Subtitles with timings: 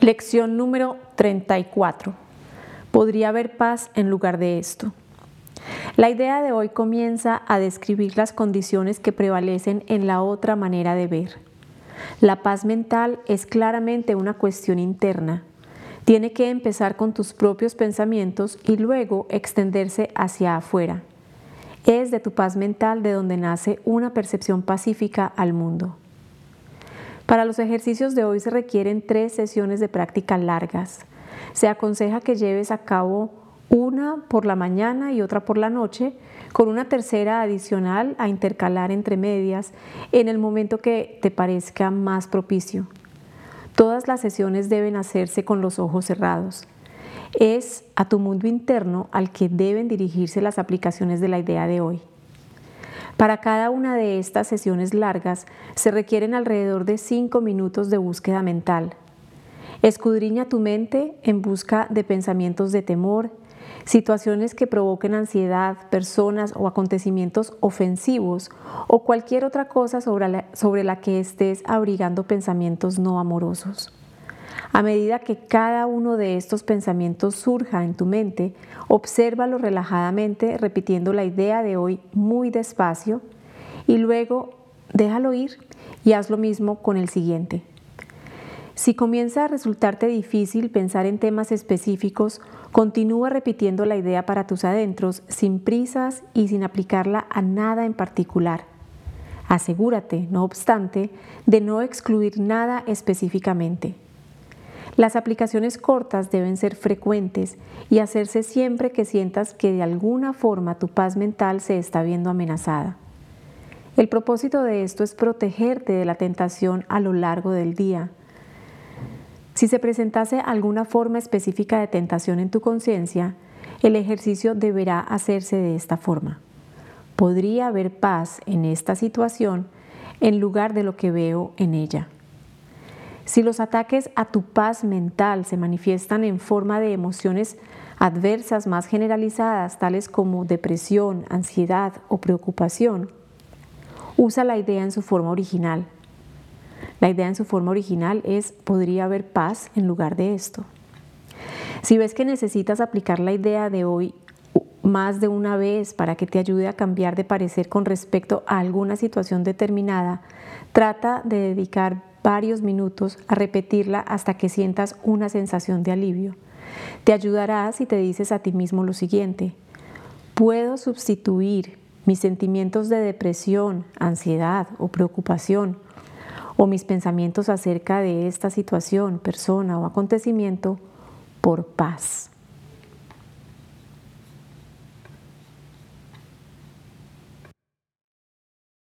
[0.00, 2.12] Lección número 34.
[2.90, 4.92] Podría haber paz en lugar de esto.
[5.96, 10.94] La idea de hoy comienza a describir las condiciones que prevalecen en la otra manera
[10.94, 11.30] de ver.
[12.20, 15.44] La paz mental es claramente una cuestión interna.
[16.04, 21.02] Tiene que empezar con tus propios pensamientos y luego extenderse hacia afuera.
[21.86, 25.96] Es de tu paz mental de donde nace una percepción pacífica al mundo.
[27.26, 31.00] Para los ejercicios de hoy se requieren tres sesiones de práctica largas.
[31.54, 33.30] Se aconseja que lleves a cabo
[33.68, 36.12] una por la mañana y otra por la noche,
[36.52, 39.72] con una tercera adicional a intercalar entre medias
[40.12, 42.86] en el momento que te parezca más propicio.
[43.74, 46.68] Todas las sesiones deben hacerse con los ojos cerrados.
[47.38, 51.80] Es a tu mundo interno al que deben dirigirse las aplicaciones de la idea de
[51.80, 52.00] hoy.
[53.16, 58.42] Para cada una de estas sesiones largas se requieren alrededor de 5 minutos de búsqueda
[58.42, 58.94] mental.
[59.80, 63.30] Escudriña tu mente en busca de pensamientos de temor,
[63.86, 68.50] situaciones que provoquen ansiedad, personas o acontecimientos ofensivos
[68.86, 73.92] o cualquier otra cosa sobre la, sobre la que estés abrigando pensamientos no amorosos.
[74.72, 78.54] A medida que cada uno de estos pensamientos surja en tu mente,
[78.88, 83.20] obsérvalo relajadamente repitiendo la idea de hoy muy despacio
[83.86, 84.50] y luego
[84.92, 85.58] déjalo ir
[86.04, 87.62] y haz lo mismo con el siguiente.
[88.74, 94.64] Si comienza a resultarte difícil pensar en temas específicos, continúa repitiendo la idea para tus
[94.64, 98.64] adentros sin prisas y sin aplicarla a nada en particular.
[99.48, 101.10] Asegúrate, no obstante,
[101.46, 103.94] de no excluir nada específicamente.
[104.96, 107.58] Las aplicaciones cortas deben ser frecuentes
[107.90, 112.30] y hacerse siempre que sientas que de alguna forma tu paz mental se está viendo
[112.30, 112.96] amenazada.
[113.98, 118.10] El propósito de esto es protegerte de la tentación a lo largo del día.
[119.54, 123.36] Si se presentase alguna forma específica de tentación en tu conciencia,
[123.82, 126.40] el ejercicio deberá hacerse de esta forma.
[127.16, 129.66] Podría haber paz en esta situación
[130.20, 132.08] en lugar de lo que veo en ella.
[133.26, 137.58] Si los ataques a tu paz mental se manifiestan en forma de emociones
[137.98, 143.10] adversas más generalizadas, tales como depresión, ansiedad o preocupación,
[144.16, 145.86] usa la idea en su forma original.
[147.00, 150.64] La idea en su forma original es podría haber paz en lugar de esto.
[151.82, 154.14] Si ves que necesitas aplicar la idea de hoy
[154.86, 158.60] más de una vez para que te ayude a cambiar de parecer con respecto a
[158.60, 160.22] alguna situación determinada,
[160.72, 166.36] trata de dedicar varios minutos a repetirla hasta que sientas una sensación de alivio.
[167.04, 169.54] Te ayudará si te dices a ti mismo lo siguiente,
[170.34, 175.78] puedo sustituir mis sentimientos de depresión, ansiedad o preocupación
[176.56, 180.78] o mis pensamientos acerca de esta situación, persona o acontecimiento
[181.40, 182.30] por paz.